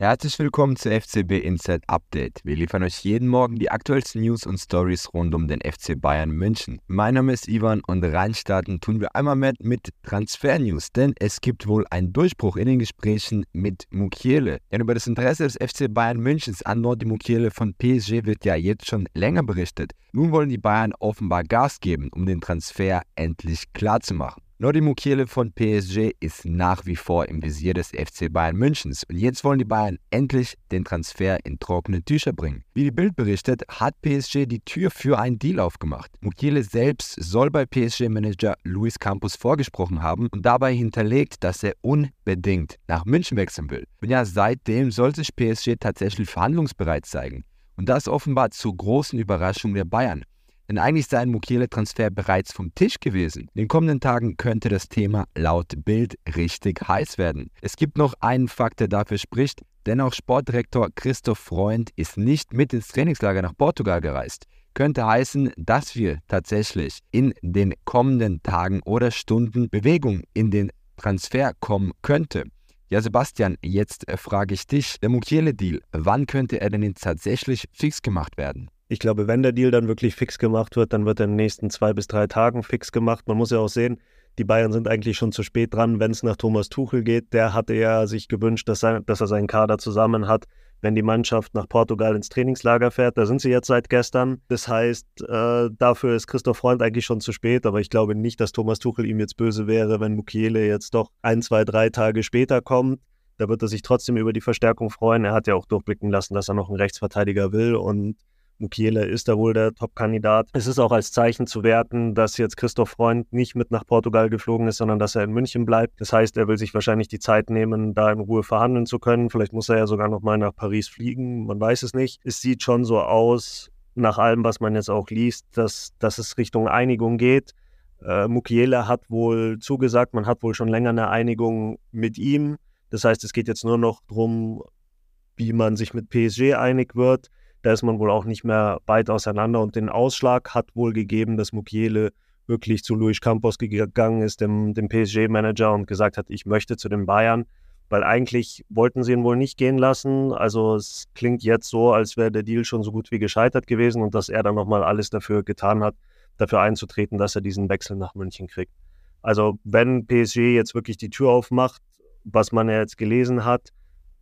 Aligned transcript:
Herzlich 0.00 0.38
willkommen 0.38 0.76
zu 0.76 0.92
FCB 0.92 1.42
Inside 1.42 1.80
Update. 1.88 2.38
Wir 2.44 2.54
liefern 2.54 2.84
euch 2.84 3.00
jeden 3.00 3.26
Morgen 3.26 3.56
die 3.56 3.72
aktuellsten 3.72 4.22
News 4.22 4.46
und 4.46 4.58
Stories 4.58 5.12
rund 5.12 5.34
um 5.34 5.48
den 5.48 5.58
FC 5.60 6.00
Bayern 6.00 6.30
München. 6.30 6.80
Mein 6.86 7.14
Name 7.14 7.32
ist 7.32 7.48
Ivan 7.48 7.82
und 7.84 8.04
reinstarten 8.04 8.78
tun 8.78 9.00
wir 9.00 9.16
einmal 9.16 9.34
mit, 9.34 9.56
mit 9.58 9.88
Transfer 10.04 10.56
News, 10.60 10.92
denn 10.92 11.14
es 11.18 11.40
gibt 11.40 11.66
wohl 11.66 11.84
einen 11.90 12.12
Durchbruch 12.12 12.56
in 12.56 12.68
den 12.68 12.78
Gesprächen 12.78 13.44
mit 13.52 13.86
Mukiele. 13.90 14.58
Denn 14.70 14.82
über 14.82 14.94
das 14.94 15.08
Interesse 15.08 15.42
des 15.42 15.54
FC 15.56 15.92
Bayern 15.92 16.20
Münchens 16.20 16.62
an 16.62 16.80
Nordi 16.80 17.04
Mukiele 17.04 17.50
von 17.50 17.74
PSG 17.74 18.24
wird 18.24 18.44
ja 18.44 18.54
jetzt 18.54 18.86
schon 18.86 19.08
länger 19.14 19.42
berichtet. 19.42 19.94
Nun 20.12 20.30
wollen 20.30 20.48
die 20.48 20.58
Bayern 20.58 20.92
offenbar 21.00 21.42
Gas 21.42 21.80
geben, 21.80 22.08
um 22.12 22.24
den 22.24 22.40
Transfer 22.40 23.02
endlich 23.16 23.72
klar 23.72 23.98
Nordi 24.60 24.80
Mukiele 24.80 25.28
von 25.28 25.52
PSG 25.52 26.14
ist 26.18 26.44
nach 26.44 26.84
wie 26.84 26.96
vor 26.96 27.28
im 27.28 27.40
Visier 27.44 27.74
des 27.74 27.90
FC 27.90 28.26
Bayern 28.28 28.56
Münchens 28.56 29.04
und 29.04 29.16
jetzt 29.16 29.44
wollen 29.44 29.60
die 29.60 29.64
Bayern 29.64 29.98
endlich 30.10 30.56
den 30.72 30.84
Transfer 30.84 31.38
in 31.46 31.60
trockene 31.60 32.02
Tücher 32.02 32.32
bringen. 32.32 32.64
Wie 32.74 32.82
die 32.82 32.90
Bild 32.90 33.14
berichtet, 33.14 33.62
hat 33.68 33.94
PSG 34.02 34.46
die 34.46 34.58
Tür 34.58 34.90
für 34.90 35.20
einen 35.20 35.38
Deal 35.38 35.60
aufgemacht. 35.60 36.10
Mukiele 36.22 36.64
selbst 36.64 37.22
soll 37.22 37.52
bei 37.52 37.66
PSG-Manager 37.66 38.56
Luis 38.64 38.98
Campos 38.98 39.36
vorgesprochen 39.36 40.02
haben 40.02 40.26
und 40.32 40.44
dabei 40.44 40.74
hinterlegt, 40.74 41.44
dass 41.44 41.62
er 41.62 41.74
unbedingt 41.80 42.80
nach 42.88 43.04
München 43.04 43.36
wechseln 43.36 43.70
will. 43.70 43.86
Und 44.02 44.08
ja, 44.10 44.24
seitdem 44.24 44.90
soll 44.90 45.14
sich 45.14 45.36
PSG 45.36 45.76
tatsächlich 45.78 46.28
verhandlungsbereit 46.28 47.06
zeigen. 47.06 47.44
Und 47.76 47.88
das 47.88 48.08
offenbar 48.08 48.50
zur 48.50 48.76
großen 48.76 49.20
Überraschung 49.20 49.74
der 49.74 49.84
Bayern. 49.84 50.24
Denn 50.68 50.78
eigentlich 50.78 51.06
sei 51.06 51.18
ein 51.18 51.30
Mukiele-Transfer 51.30 52.10
bereits 52.10 52.52
vom 52.52 52.74
Tisch 52.74 53.00
gewesen. 53.00 53.48
In 53.54 53.62
den 53.62 53.68
kommenden 53.68 54.00
Tagen 54.00 54.36
könnte 54.36 54.68
das 54.68 54.88
Thema 54.88 55.24
laut 55.34 55.72
Bild 55.84 56.16
richtig 56.36 56.86
heiß 56.86 57.16
werden. 57.16 57.50
Es 57.62 57.76
gibt 57.76 57.96
noch 57.96 58.14
einen 58.20 58.48
Fakt, 58.48 58.80
der 58.80 58.88
dafür 58.88 59.18
spricht, 59.18 59.62
denn 59.86 60.02
auch 60.02 60.12
Sportdirektor 60.12 60.88
Christoph 60.94 61.38
Freund 61.38 61.90
ist 61.96 62.18
nicht 62.18 62.52
mit 62.52 62.74
ins 62.74 62.88
Trainingslager 62.88 63.40
nach 63.40 63.56
Portugal 63.56 64.02
gereist. 64.02 64.44
Könnte 64.74 65.06
heißen, 65.06 65.52
dass 65.56 65.96
wir 65.96 66.18
tatsächlich 66.28 66.98
in 67.10 67.32
den 67.40 67.72
kommenden 67.86 68.42
Tagen 68.42 68.80
oder 68.84 69.10
Stunden 69.10 69.70
Bewegung 69.70 70.22
in 70.34 70.50
den 70.50 70.70
Transfer 70.98 71.52
kommen 71.60 71.92
könnte. 72.02 72.44
Ja, 72.90 73.00
Sebastian, 73.00 73.56
jetzt 73.62 74.08
äh, 74.08 74.16
frage 74.16 74.54
ich 74.54 74.66
dich, 74.66 75.00
der 75.00 75.08
Mukiele-Deal, 75.08 75.80
wann 75.92 76.26
könnte 76.26 76.60
er 76.60 76.70
denn 76.70 76.82
jetzt 76.82 77.02
tatsächlich 77.02 77.64
fix 77.72 78.02
gemacht 78.02 78.36
werden? 78.36 78.70
Ich 78.88 78.98
glaube, 78.98 79.26
wenn 79.26 79.42
der 79.42 79.52
Deal 79.52 79.70
dann 79.70 79.86
wirklich 79.86 80.14
fix 80.14 80.38
gemacht 80.38 80.74
wird, 80.76 80.94
dann 80.94 81.04
wird 81.04 81.20
er 81.20 81.24
in 81.24 81.32
den 81.32 81.36
nächsten 81.36 81.68
zwei 81.68 81.92
bis 81.92 82.06
drei 82.06 82.26
Tagen 82.26 82.62
fix 82.62 82.90
gemacht. 82.90 83.28
Man 83.28 83.36
muss 83.36 83.50
ja 83.50 83.58
auch 83.58 83.68
sehen, 83.68 84.00
die 84.38 84.44
Bayern 84.44 84.72
sind 84.72 84.88
eigentlich 84.88 85.18
schon 85.18 85.32
zu 85.32 85.42
spät 85.42 85.74
dran, 85.74 86.00
wenn 86.00 86.10
es 86.10 86.22
nach 86.22 86.36
Thomas 86.36 86.70
Tuchel 86.70 87.02
geht. 87.02 87.32
Der 87.34 87.52
hatte 87.52 87.74
ja 87.74 88.06
sich 88.06 88.28
gewünscht, 88.28 88.68
dass, 88.68 88.80
sein, 88.80 89.04
dass 89.04 89.20
er 89.20 89.26
seinen 89.26 89.46
Kader 89.46 89.76
zusammen 89.76 90.26
hat, 90.26 90.44
wenn 90.80 90.94
die 90.94 91.02
Mannschaft 91.02 91.54
nach 91.54 91.68
Portugal 91.68 92.16
ins 92.16 92.30
Trainingslager 92.30 92.90
fährt. 92.90 93.18
Da 93.18 93.26
sind 93.26 93.40
sie 93.42 93.50
jetzt 93.50 93.66
seit 93.66 93.90
gestern. 93.90 94.40
Das 94.48 94.68
heißt, 94.68 95.06
äh, 95.28 95.68
dafür 95.76 96.14
ist 96.14 96.28
Christoph 96.28 96.56
Freund 96.56 96.80
eigentlich 96.80 97.04
schon 97.04 97.20
zu 97.20 97.32
spät. 97.32 97.66
Aber 97.66 97.80
ich 97.80 97.90
glaube 97.90 98.14
nicht, 98.14 98.40
dass 98.40 98.52
Thomas 98.52 98.78
Tuchel 98.78 99.04
ihm 99.04 99.18
jetzt 99.20 99.36
böse 99.36 99.66
wäre, 99.66 100.00
wenn 100.00 100.14
Mukiele 100.14 100.66
jetzt 100.66 100.94
doch 100.94 101.10
ein, 101.20 101.42
zwei, 101.42 101.64
drei 101.64 101.90
Tage 101.90 102.22
später 102.22 102.62
kommt. 102.62 103.00
Da 103.38 103.48
wird 103.48 103.60
er 103.60 103.68
sich 103.68 103.82
trotzdem 103.82 104.16
über 104.16 104.32
die 104.32 104.40
Verstärkung 104.40 104.88
freuen. 104.88 105.24
Er 105.24 105.32
hat 105.32 105.46
ja 105.46 105.56
auch 105.56 105.66
durchblicken 105.66 106.10
lassen, 106.10 106.34
dass 106.34 106.48
er 106.48 106.54
noch 106.54 106.68
einen 106.68 106.78
Rechtsverteidiger 106.78 107.52
will 107.52 107.74
und 107.74 108.16
Mukiele 108.58 109.04
ist 109.04 109.28
da 109.28 109.36
wohl 109.36 109.54
der 109.54 109.72
Top-Kandidat. 109.72 110.48
Es 110.52 110.66
ist 110.66 110.78
auch 110.78 110.92
als 110.92 111.12
Zeichen 111.12 111.46
zu 111.46 111.62
werten, 111.62 112.14
dass 112.14 112.36
jetzt 112.36 112.56
Christoph 112.56 112.90
Freund 112.90 113.32
nicht 113.32 113.54
mit 113.54 113.70
nach 113.70 113.86
Portugal 113.86 114.28
geflogen 114.28 114.66
ist, 114.66 114.78
sondern 114.78 114.98
dass 114.98 115.14
er 115.14 115.24
in 115.24 115.32
München 115.32 115.64
bleibt. 115.64 116.00
Das 116.00 116.12
heißt, 116.12 116.36
er 116.36 116.48
will 116.48 116.58
sich 116.58 116.74
wahrscheinlich 116.74 117.08
die 117.08 117.18
Zeit 117.18 117.50
nehmen, 117.50 117.94
da 117.94 118.10
in 118.10 118.20
Ruhe 118.20 118.42
verhandeln 118.42 118.86
zu 118.86 118.98
können. 118.98 119.30
Vielleicht 119.30 119.52
muss 119.52 119.68
er 119.68 119.78
ja 119.78 119.86
sogar 119.86 120.08
noch 120.08 120.22
mal 120.22 120.38
nach 120.38 120.54
Paris 120.54 120.88
fliegen. 120.88 121.46
Man 121.46 121.60
weiß 121.60 121.82
es 121.84 121.94
nicht. 121.94 122.20
Es 122.24 122.40
sieht 122.40 122.62
schon 122.62 122.84
so 122.84 123.00
aus, 123.00 123.70
nach 123.94 124.18
allem, 124.18 124.44
was 124.44 124.60
man 124.60 124.74
jetzt 124.74 124.90
auch 124.90 125.08
liest, 125.08 125.46
dass, 125.52 125.92
dass 125.98 126.18
es 126.18 126.38
Richtung 126.38 126.68
Einigung 126.68 127.18
geht. 127.18 127.54
Äh, 128.04 128.28
Mukiele 128.28 128.86
hat 128.86 129.10
wohl 129.10 129.58
zugesagt, 129.58 130.14
man 130.14 130.26
hat 130.26 130.42
wohl 130.42 130.54
schon 130.54 130.68
länger 130.68 130.90
eine 130.90 131.08
Einigung 131.08 131.78
mit 131.90 132.16
ihm. 132.18 132.56
Das 132.90 133.04
heißt, 133.04 133.22
es 133.24 133.32
geht 133.32 133.48
jetzt 133.48 133.64
nur 133.64 133.78
noch 133.78 134.00
darum, 134.08 134.62
wie 135.36 135.52
man 135.52 135.76
sich 135.76 135.94
mit 135.94 136.08
PSG 136.08 136.54
einig 136.54 136.96
wird. 136.96 137.28
Da 137.62 137.72
ist 137.72 137.82
man 137.82 137.98
wohl 137.98 138.10
auch 138.10 138.24
nicht 138.24 138.44
mehr 138.44 138.78
weit 138.86 139.10
auseinander 139.10 139.60
und 139.60 139.76
den 139.76 139.88
Ausschlag 139.88 140.54
hat 140.54 140.74
wohl 140.74 140.92
gegeben, 140.92 141.36
dass 141.36 141.52
Mukiele 141.52 142.12
wirklich 142.46 142.82
zu 142.82 142.94
Luis 142.94 143.20
Campos 143.20 143.58
gegangen 143.58 144.22
ist, 144.22 144.40
dem, 144.40 144.74
dem 144.74 144.88
PSG-Manager, 144.88 145.72
und 145.72 145.86
gesagt 145.86 146.16
hat, 146.16 146.26
ich 146.30 146.46
möchte 146.46 146.76
zu 146.76 146.88
den 146.88 147.04
Bayern, 147.04 147.44
weil 147.90 148.04
eigentlich 148.04 148.64
wollten 148.68 149.02
sie 149.02 149.12
ihn 149.12 149.24
wohl 149.24 149.36
nicht 149.36 149.58
gehen 149.58 149.78
lassen. 149.78 150.32
Also 150.32 150.76
es 150.76 151.06
klingt 151.14 151.42
jetzt 151.42 151.68
so, 151.68 151.92
als 151.92 152.16
wäre 152.16 152.30
der 152.30 152.42
Deal 152.42 152.64
schon 152.64 152.82
so 152.82 152.92
gut 152.92 153.10
wie 153.10 153.18
gescheitert 153.18 153.66
gewesen 153.66 154.02
und 154.02 154.14
dass 154.14 154.28
er 154.28 154.42
dann 154.42 154.54
nochmal 154.54 154.82
alles 154.82 155.10
dafür 155.10 155.42
getan 155.42 155.82
hat, 155.82 155.94
dafür 156.36 156.60
einzutreten, 156.60 157.18
dass 157.18 157.34
er 157.34 157.40
diesen 157.40 157.68
Wechsel 157.68 157.96
nach 157.96 158.14
München 158.14 158.46
kriegt. 158.46 158.72
Also 159.22 159.58
wenn 159.64 160.06
PSG 160.06 160.54
jetzt 160.54 160.74
wirklich 160.74 160.96
die 160.96 161.10
Tür 161.10 161.30
aufmacht, 161.30 161.82
was 162.24 162.52
man 162.52 162.68
ja 162.68 162.78
jetzt 162.78 162.96
gelesen 162.98 163.44
hat, 163.44 163.72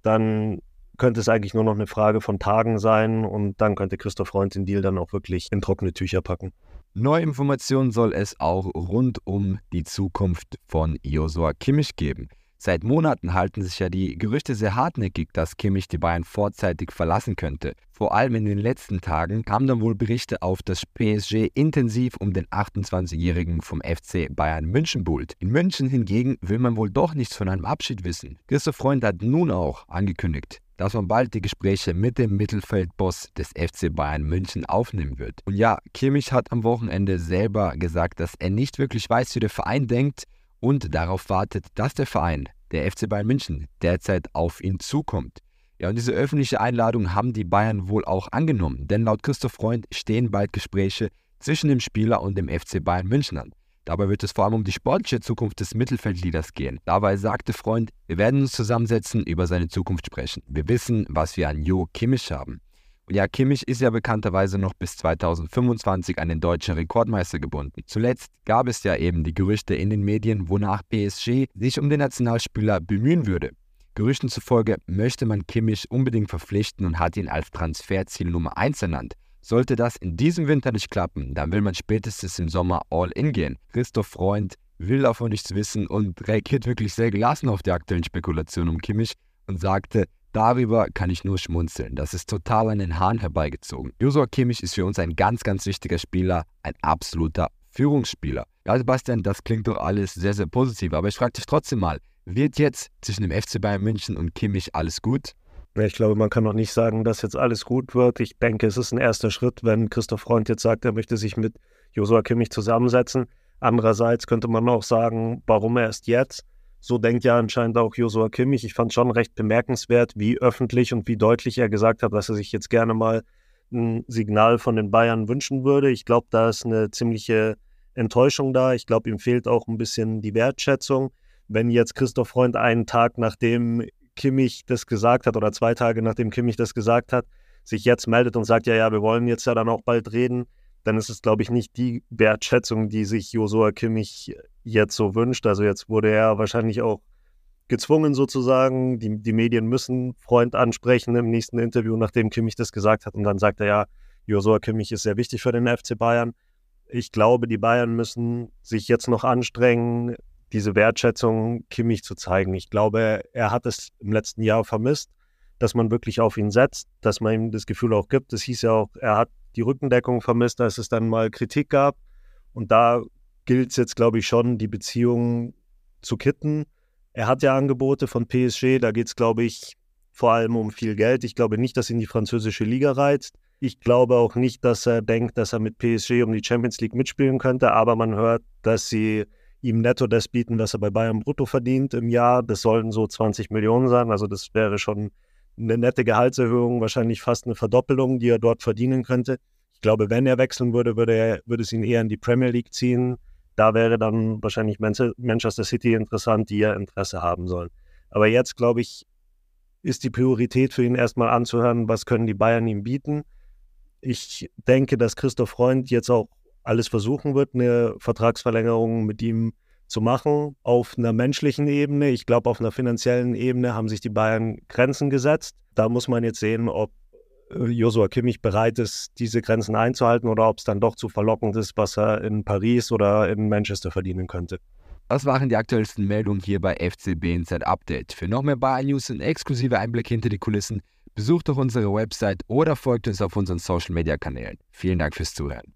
dann 0.03 0.61
könnte 0.99 1.21
es 1.21 1.29
eigentlich 1.29 1.55
nur 1.55 1.65
noch 1.65 1.75
eine 1.75 1.87
Frage 1.87 2.21
von 2.21 2.39
Tagen 2.39 2.79
sein 2.79 3.25
und 3.25 3.61
dann 3.61 3.75
könnte 3.75 3.97
Christoph 3.97 4.29
Freund 4.29 4.55
den 4.55 4.65
Deal 4.65 4.83
dann 4.83 4.99
auch 4.99 5.13
wirklich 5.13 5.49
in 5.51 5.61
trockene 5.61 5.93
Tücher 5.93 6.23
packen. 6.23 6.53
Neue 6.95 7.23
Informationen 7.23 7.91
soll 7.91 8.15
es 8.15 8.41
auch 8.41 8.65
rund 8.75 9.19
um 9.25 9.59
die 9.73 9.85
Zukunft 9.85 10.59
von 10.67 10.99
Josua 11.03 11.53
Kimmich 11.53 11.97
geben. 11.97 12.29
Seit 12.59 12.85
Monaten 12.85 13.35
halten 13.35 13.63
sich 13.63 13.79
ja 13.79 13.91
die 13.91 14.17
Gerüchte 14.17 14.55
sehr 14.55 14.75
hartnäckig, 14.75 15.29
dass 15.35 15.59
Kimmich 15.59 15.89
die 15.89 15.99
Bayern 15.99 16.25
vorzeitig 16.25 16.91
verlassen 16.91 17.37
könnte. 17.37 17.75
Vor 17.93 18.15
allem 18.15 18.35
in 18.35 18.47
den 18.47 18.59
letzten 18.59 19.03
Tagen 19.03 19.45
kamen 19.45 19.67
dann 19.67 19.83
wohl 19.83 19.95
Berichte 19.95 20.41
auf, 20.41 20.63
dass 20.63 20.87
PSG 20.87 21.49
intensiv 21.55 22.17
um 22.19 22.33
den 22.33 22.47
28-Jährigen 22.47 23.61
vom 23.61 23.83
FC 23.83 24.35
Bayern 24.35 24.65
München 24.65 25.05
buhlt. 25.05 25.35
In 25.39 25.51
München 25.51 25.91
hingegen 25.91 26.39
will 26.41 26.59
man 26.59 26.77
wohl 26.77 26.91
doch 26.91 27.15
nichts 27.15 27.37
von 27.37 27.51
einem 27.51 27.67
Abschied 27.67 28.05
wissen. 28.05 28.39
Christoph 28.49 28.77
Freund 28.77 29.05
hat 29.05 29.21
nun 29.21 29.51
auch 29.51 29.87
angekündigt, 29.89 30.61
dass 30.77 30.95
man 30.95 31.09
bald 31.09 31.35
die 31.35 31.41
Gespräche 31.41 31.95
mit 31.95 32.19
dem 32.19 32.37
Mittelfeldboss 32.37 33.31
des 33.37 33.49
FC 33.49 33.95
Bayern 33.95 34.23
München 34.23 34.65
aufnehmen 34.67 35.19
wird. 35.19 35.41
Und 35.45 35.55
ja, 35.55 35.79
Kimmich 35.95 36.33
hat 36.33 36.53
am 36.53 36.65
Wochenende 36.65 37.19
selber 37.19 37.77
gesagt, 37.77 38.21
dass 38.21 38.35
er 38.39 38.51
nicht 38.51 38.79
wirklich 38.79 39.09
weiß, 39.09 39.35
wie 39.35 39.41
der 39.41 39.51
Verein 39.51 39.87
denkt 39.87 40.25
und 40.61 40.95
darauf 40.95 41.29
wartet, 41.29 41.67
dass 41.75 41.95
der 41.95 42.07
Verein, 42.07 42.49
der 42.73 42.91
FC 42.91 43.09
Bayern 43.09 43.27
München, 43.27 43.67
derzeit 43.83 44.27
auf 44.35 44.63
ihn 44.63 44.79
zukommt. 44.79 45.39
Ja, 45.79 45.91
und 45.91 45.97
diese 45.97 46.13
öffentliche 46.13 46.61
Einladung 46.61 47.15
haben 47.15 47.33
die 47.33 47.45
Bayern 47.45 47.89
wohl 47.89 48.05
auch 48.05 48.29
angenommen, 48.33 48.87
denn 48.87 49.05
laut 49.05 49.23
Christoph 49.23 49.53
Freund 49.53 49.87
stehen 49.93 50.31
bald 50.31 50.53
Gespräche 50.53 51.11
zwischen 51.39 51.69
dem 51.69 51.81
Spieler 51.81 52.23
und 52.23 52.37
dem 52.39 52.49
FC 52.49 52.83
Bayern 52.83 53.07
München 53.07 53.37
an. 53.39 53.53
Dabei 53.87 54.09
wird 54.09 54.25
es 54.25 54.33
vor 54.33 54.45
allem 54.45 54.55
um 54.55 54.65
die 54.65 54.73
sportliche 54.73 55.21
Zukunft 55.21 55.61
des 55.61 55.75
Mittelfeldleaders 55.75 56.53
gehen. 56.53 56.81
Dabei 56.85 57.17
sagte 57.17 57.53
Freund, 57.53 57.91
wir 58.09 58.19
werden 58.19 58.41
uns 58.41 58.53
zusammensetzen, 58.53 59.23
über 59.23 59.47
seine 59.47 59.69
Zukunft 59.69 60.07
sprechen. 60.07 60.43
Wir 60.49 60.69
wissen, 60.69 61.07
was 61.09 61.37
wir 61.37 61.49
an 61.49 61.63
Jo 61.63 61.87
Kimmich 61.95 62.33
haben. 62.33 62.61
Und 63.07 63.15
ja, 63.15 63.29
Kimmich 63.29 63.63
ist 63.69 63.81
ja 63.81 63.91
bekannterweise 63.91 64.59
noch 64.59 64.75
bis 64.75 64.97
2025 64.97 66.19
an 66.19 66.29
den 66.29 66.41
deutschen 66.41 66.75
Rekordmeister 66.75 67.39
gebunden. 67.39 67.83
Zuletzt 67.87 68.33
gab 68.45 68.67
es 68.67 68.83
ja 68.83 68.97
eben 68.97 69.23
die 69.23 69.35
Gerüchte 69.35 69.77
in 69.77 69.91
den 69.91 70.03
Medien, 70.03 70.49
wonach 70.49 70.83
PSG 70.89 71.47
sich 71.55 71.79
um 71.79 71.89
den 71.89 72.01
Nationalspieler 72.01 72.81
bemühen 72.81 73.29
würde. 73.29 73.51
Gerüchten 73.95 74.29
zufolge 74.29 74.79
möchte 74.87 75.27
man 75.27 75.47
Kimmich 75.47 75.89
unbedingt 75.93 76.29
verpflichten 76.29 76.85
und 76.85 76.99
hat 76.99 77.17
ihn 77.17 77.29
als 77.29 77.53
Transferziel 77.53 78.29
Nummer 78.29 78.59
1 78.59 78.83
ernannt. 78.83 79.15
Sollte 79.49 79.77
das 79.77 79.95
in 79.95 80.17
diesem 80.17 80.49
Winter 80.49 80.73
nicht 80.73 80.91
klappen, 80.91 81.33
dann 81.33 81.53
will 81.53 81.61
man 81.61 81.73
spätestens 81.73 82.37
im 82.41 82.49
Sommer 82.49 82.83
all 82.91 83.13
in 83.13 83.31
gehen. 83.31 83.59
Christoph 83.69 84.09
Freund 84.09 84.57
will 84.79 85.03
davon 85.03 85.31
nichts 85.31 85.55
wissen 85.55 85.87
und 85.87 86.27
reagiert 86.27 86.67
wirklich 86.67 86.95
sehr 86.95 87.13
gelassen 87.13 87.49
auf 87.49 87.63
die 87.63 87.71
aktuellen 87.71 88.03
Spekulationen 88.03 88.75
um 88.75 88.81
Kimmich 88.81 89.13
und 89.47 89.61
sagte, 89.61 90.07
darüber 90.33 90.89
kann 90.93 91.11
ich 91.11 91.23
nur 91.23 91.39
schmunzeln. 91.39 91.95
Das 91.95 92.13
ist 92.13 92.29
total 92.29 92.71
an 92.71 92.81
den 92.81 92.99
Haaren 92.99 93.21
herbeigezogen. 93.21 93.93
Josua 94.01 94.27
Kimmich 94.27 94.65
ist 94.65 94.75
für 94.75 94.85
uns 94.85 94.99
ein 94.99 95.15
ganz, 95.15 95.45
ganz 95.45 95.65
wichtiger 95.65 95.99
Spieler, 95.99 96.43
ein 96.65 96.75
absoluter 96.83 97.47
Führungsspieler. 97.71 98.49
Ja, 98.67 98.77
Sebastian, 98.77 99.23
das 99.23 99.45
klingt 99.45 99.69
doch 99.69 99.77
alles 99.77 100.15
sehr, 100.15 100.35
sehr 100.35 100.49
positiv, 100.49 100.93
aber 100.93 101.07
ich 101.07 101.15
frage 101.15 101.35
dich 101.35 101.47
trotzdem 101.47 101.79
mal, 101.79 102.01
wird 102.25 102.59
jetzt 102.59 102.89
zwischen 103.01 103.23
dem 103.23 103.31
FC 103.31 103.61
Bayern 103.61 103.85
München 103.85 104.17
und 104.17 104.35
Kimmich 104.35 104.75
alles 104.75 105.01
gut? 105.01 105.35
Ich 105.79 105.95
glaube, 105.95 106.15
man 106.15 106.31
kann 106.31 106.45
noch 106.45 106.55
nicht 106.55 106.73
sagen, 106.73 107.05
dass 107.05 107.23
jetzt 107.23 107.37
alles 107.37 107.65
gut 107.65 107.95
wird. 107.95 108.21
Ich 108.21 108.39
denke, 108.39 108.67
es 108.67 108.77
ist 108.77 108.93
ein 108.93 108.99
erster 108.99 109.31
Schritt, 109.31 109.63
wenn 109.63 109.91
Christoph 109.91 110.23
Freund 110.23 110.49
jetzt 110.49 110.63
sagt, 110.63 110.85
er 110.85 110.93
möchte 110.93 111.17
sich 111.17 111.37
mit 111.37 111.55
Josua 111.93 112.23
Kimmich 112.23 112.51
zusammensetzen. 112.51 113.27
Andererseits 113.61 114.27
könnte 114.27 114.49
man 114.49 114.69
auch 114.69 114.83
sagen, 114.83 115.43
warum 115.47 115.77
erst 115.77 116.07
jetzt? 116.07 116.45
So 116.81 116.99
denkt 116.99 117.25
ja 117.25 117.39
anscheinend 117.39 117.77
auch 117.77 117.95
Josua 117.95 118.29
Kimmich. 118.29 118.65
Ich 118.65 118.75
fand 118.75 118.93
schon 118.93 119.11
recht 119.11 119.35
bemerkenswert, 119.35 120.13
wie 120.15 120.39
öffentlich 120.39 120.93
und 120.93 121.09
wie 121.09 121.17
deutlich 121.17 121.59
er 121.59 121.69
gesagt 121.69 122.03
hat, 122.03 122.13
dass 122.13 122.29
er 122.29 122.37
sich 122.37 122.53
jetzt 122.53 122.71
gerne 122.71 122.95
mal 122.95 123.23
ein 123.73 124.05
Signal 124.07 124.59
von 124.59 124.77
den 124.77 124.91
Bayern 124.91 125.29
wünschen 125.29 125.65
würde. 125.65 125.91
Ich 125.91 126.05
glaube, 126.05 126.27
da 126.31 126.49
ist 126.49 126.65
eine 126.65 126.91
ziemliche 126.91 127.57
Enttäuschung 127.95 128.53
da. 128.53 128.75
Ich 128.75 128.87
glaube, 128.87 129.11
ihm 129.11 129.19
fehlt 129.19 129.49
auch 129.49 129.67
ein 129.67 129.79
bisschen 129.79 130.21
die 130.21 130.35
Wertschätzung. 130.35 131.11
Wenn 131.49 131.71
jetzt 131.71 131.95
Christoph 131.95 132.29
Freund 132.29 132.57
einen 132.57 132.87
Tag 132.87 133.19
nachdem 133.19 133.83
Kimmich 134.17 134.65
das 134.67 134.87
gesagt 134.87 135.27
hat 135.27 135.37
oder 135.37 135.53
zwei 135.53 135.75
Tage 135.75 136.03
nachdem 136.03 136.31
Kimmich 136.31 136.57
das 136.57 136.75
gesagt 136.75 137.13
hat, 137.13 137.27
sich 137.63 137.85
jetzt 137.85 138.07
meldet 138.07 138.37
und 138.37 138.45
sagt, 138.45 138.67
ja, 138.67 138.75
ja, 138.75 138.91
wir 138.93 139.03
wollen 139.03 139.27
jetzt 139.27 139.45
ja 139.45 139.55
dann 139.55 139.69
auch 139.69 139.83
bald 139.83 140.13
reden, 140.13 140.47
dann 140.85 140.97
ist 140.97 141.11
es, 141.11 141.21
glaube 141.21 141.43
ich, 141.43 141.51
nicht 141.51 141.77
die 141.77 142.05
Wertschätzung, 142.11 142.89
die 142.89 143.05
sich 143.05 143.33
Josua 143.33 143.73
Kimmich 143.73 144.37
jetzt 144.63 144.95
so 144.95 145.15
wünscht. 145.17 145.45
Also 145.47 145.65
jetzt 145.65 145.89
wurde 145.89 146.11
er 146.11 146.39
wahrscheinlich 146.39 146.81
auch 146.81 147.01
gezwungen 147.67 148.15
sozusagen. 148.15 149.01
Die, 149.01 149.21
die 149.21 149.33
Medien 149.33 149.67
müssen 149.67 150.15
Freund 150.15 150.55
ansprechen 150.55 151.17
im 151.17 151.31
nächsten 151.31 151.59
Interview, 151.59 151.97
nachdem 151.97 152.31
Kimmich 152.31 152.55
das 152.55 152.71
gesagt 152.71 153.05
hat. 153.05 153.15
Und 153.15 153.25
dann 153.25 153.39
sagt 153.39 153.61
er 153.61 153.67
ja, 153.67 153.85
Josua 154.27 154.61
Kimmich 154.61 154.93
ist 154.93 155.03
sehr 155.03 155.17
wichtig 155.17 155.43
für 155.43 155.51
den 155.51 155.67
FC 155.67 155.99
Bayern. 155.99 156.35
Ich 156.89 157.11
glaube, 157.11 157.49
die 157.49 157.59
Bayern 157.59 157.95
müssen 157.95 158.53
sich 158.63 158.87
jetzt 158.87 159.09
noch 159.09 159.25
anstrengen, 159.25 160.15
diese 160.53 160.75
Wertschätzung 160.75 161.65
Kimmich 161.71 162.03
zu 162.03 162.15
zeigen. 162.15 162.55
Ich 162.55 162.71
glaube, 162.71 163.23
er 163.33 163.51
hat 163.51 163.67
es 163.67 163.91
im 163.99 164.13
letzten 164.13 164.43
Jahr 164.43 164.65
vermisst, 164.65 165.11
dass 165.59 165.75
man 165.75 165.91
wirklich 165.91 166.21
auf 166.21 166.37
ihn 166.37 166.51
setzt, 166.51 166.89
dass 167.01 167.21
man 167.21 167.35
ihm 167.35 167.51
das 167.51 167.67
Gefühl 167.67 167.95
auch 167.95 168.09
gibt. 168.09 168.33
Es 168.33 168.43
hieß 168.43 168.63
ja 168.63 168.73
auch, 168.73 168.91
er 169.01 169.17
hat 169.17 169.31
die 169.57 169.63
Rückendeckung 169.63 170.21
vermisst, 170.21 170.61
als 170.61 170.79
es 170.79 170.89
dann 170.89 171.09
mal 171.09 171.31
Kritik 171.31 171.71
gab. 171.71 171.97
Und 172.53 172.71
da 172.71 173.03
gilt 173.47 173.71
es 173.71 173.77
jetzt, 173.77 173.97
glaube 173.97 174.19
ich, 174.19 174.27
schon, 174.27 174.59
die 174.59 174.69
Beziehung 174.69 175.55
zu 176.03 176.17
kitten. 176.17 176.67
Er 177.13 177.27
hat 177.27 177.43
ja 177.43 177.57
Angebote 177.57 178.07
von 178.07 178.27
PSG, 178.27 178.79
da 178.79 178.93
geht 178.93 179.09
es, 179.09 179.17
glaube 179.17 179.45
ich, 179.45 179.77
vor 180.13 180.33
allem 180.33 180.57
um 180.57 180.71
viel 180.71 180.95
Geld. 180.95 181.25
Ich 181.25 181.35
glaube 181.35 181.59
nicht, 181.59 181.77
dass 181.77 181.91
ihn 181.91 181.99
die 181.99 182.07
französische 182.07 182.65
Liga 182.65 182.93
reizt. 182.93 183.37
Ich 183.59 183.81
glaube 183.81 184.17
auch 184.17 184.35
nicht, 184.35 184.65
dass 184.65 184.85
er 184.87 185.01
denkt, 185.01 185.39
dass 185.39 185.53
er 185.53 185.59
mit 185.59 185.79
PSG 185.79 186.23
um 186.23 186.33
die 186.33 186.45
Champions 186.45 186.81
League 186.81 186.95
mitspielen 186.95 187.39
könnte, 187.39 187.73
aber 187.73 187.97
man 187.97 188.15
hört, 188.15 188.43
dass 188.63 188.89
sie 188.89 189.25
ihm 189.67 189.81
netto 189.81 190.07
das 190.07 190.29
bieten, 190.29 190.59
was 190.59 190.75
er 190.75 190.81
bei 190.81 190.91
Bayern 190.91 191.21
brutto 191.21 191.47
verdient 191.47 191.95
im 191.95 192.09
Jahr. 192.09 192.43
Das 192.43 192.63
sollen 192.63 192.93
so 192.93 193.07
20 193.07 193.51
Millionen 193.51 193.89
sein, 193.89 194.11
also 194.11 194.27
das 194.27 194.49
wäre 194.55 194.79
schon 194.79 195.11
eine 195.59 195.79
nette 195.79 196.05
Gehaltserhöhung, 196.05 196.81
wahrscheinlich 196.81 197.23
fast 197.23 197.47
eine 197.47 197.55
Verdoppelung, 197.55 198.19
die 198.19 198.29
er 198.29 198.39
dort 198.39 198.63
verdienen 198.63 199.03
könnte. 199.03 199.39
Ich 199.73 199.81
glaube, 199.81 200.11
wenn 200.11 200.27
er 200.27 200.39
wechseln 200.39 200.73
würde, 200.73 200.97
würde, 200.97 201.15
er, 201.15 201.41
würde 201.47 201.63
es 201.63 201.73
ihn 201.73 201.83
eher 201.83 202.01
in 202.01 202.09
die 202.09 202.17
Premier 202.17 202.51
League 202.51 202.73
ziehen. 202.73 203.17
Da 203.57 203.73
wäre 203.73 203.99
dann 203.99 204.43
wahrscheinlich 204.43 204.79
Manchester 204.81 205.65
City 205.65 205.95
interessant, 205.95 206.51
die 206.51 206.59
ja 206.59 206.75
Interesse 206.75 207.23
haben 207.23 207.49
sollen. 207.49 207.71
Aber 208.11 208.27
jetzt, 208.27 208.57
glaube 208.57 208.83
ich, 208.83 209.07
ist 209.83 210.05
die 210.05 210.11
Priorität 210.11 210.75
für 210.75 210.85
ihn 210.85 210.95
erstmal 210.95 211.31
anzuhören, 211.31 211.89
was 211.89 212.07
können 212.07 212.27
die 212.27 212.35
Bayern 212.35 212.67
ihm 212.67 212.83
bieten. 212.83 213.23
Ich 214.01 214.51
denke, 214.69 214.99
dass 214.99 215.17
Christoph 215.17 215.51
Freund 215.51 215.91
jetzt 215.91 216.11
auch 216.11 216.29
alles 216.67 216.89
versuchen 216.89 217.35
wird, 217.35 217.55
eine 217.55 217.95
Vertragsverlängerung 217.99 219.07
mit 219.07 219.23
ihm 219.23 219.53
zu 219.87 220.01
machen 220.01 220.57
auf 220.63 220.99
einer 220.99 221.13
menschlichen 221.13 221.69
Ebene. 221.69 222.11
Ich 222.11 222.27
glaube, 222.27 222.51
auf 222.51 222.61
einer 222.61 222.73
finanziellen 222.73 223.35
Ebene 223.35 223.75
haben 223.75 223.89
sich 223.89 224.01
die 224.01 224.09
Bayern 224.09 224.59
Grenzen 224.69 225.11
gesetzt. 225.11 225.55
Da 225.75 225.89
muss 225.89 226.09
man 226.09 226.25
jetzt 226.25 226.41
sehen, 226.41 226.69
ob 226.69 226.91
äh, 227.51 227.67
Josua 227.67 228.09
Kimmich 228.09 228.43
bereit 228.43 228.79
ist, 228.79 229.13
diese 229.19 229.43
Grenzen 229.43 229.77
einzuhalten 229.77 230.29
oder 230.29 230.49
ob 230.49 230.59
es 230.59 230.65
dann 230.65 230.81
doch 230.81 230.97
zu 230.97 231.09
verlockend 231.09 231.57
ist, 231.57 231.77
was 231.77 231.97
er 231.97 232.23
in 232.23 232.45
Paris 232.45 232.91
oder 232.91 233.29
in 233.31 233.49
Manchester 233.49 233.91
verdienen 233.91 234.27
könnte. 234.27 234.59
Das 235.09 235.25
waren 235.25 235.49
die 235.49 235.57
aktuellsten 235.57 236.05
Meldungen 236.05 236.43
hier 236.43 236.61
bei 236.61 236.75
FCB 236.75 237.25
Inside 237.27 237.67
Update. 237.67 238.13
Für 238.13 238.27
noch 238.27 238.43
mehr 238.43 238.57
Bayern 238.57 238.87
News 238.87 239.09
und 239.09 239.21
exklusive 239.21 239.79
Einblicke 239.79 240.09
hinter 240.09 240.31
die 240.31 240.39
Kulissen 240.39 240.83
besucht 241.15 241.49
doch 241.49 241.57
unsere 241.57 241.93
Website 241.93 242.43
oder 242.49 242.75
folgt 242.75 243.07
uns 243.07 243.23
auf 243.23 243.37
unseren 243.37 243.59
Social 243.59 243.95
Media 243.95 244.17
Kanälen. 244.17 244.59
Vielen 244.71 244.99
Dank 244.99 245.15
fürs 245.15 245.33
Zuhören. 245.33 245.75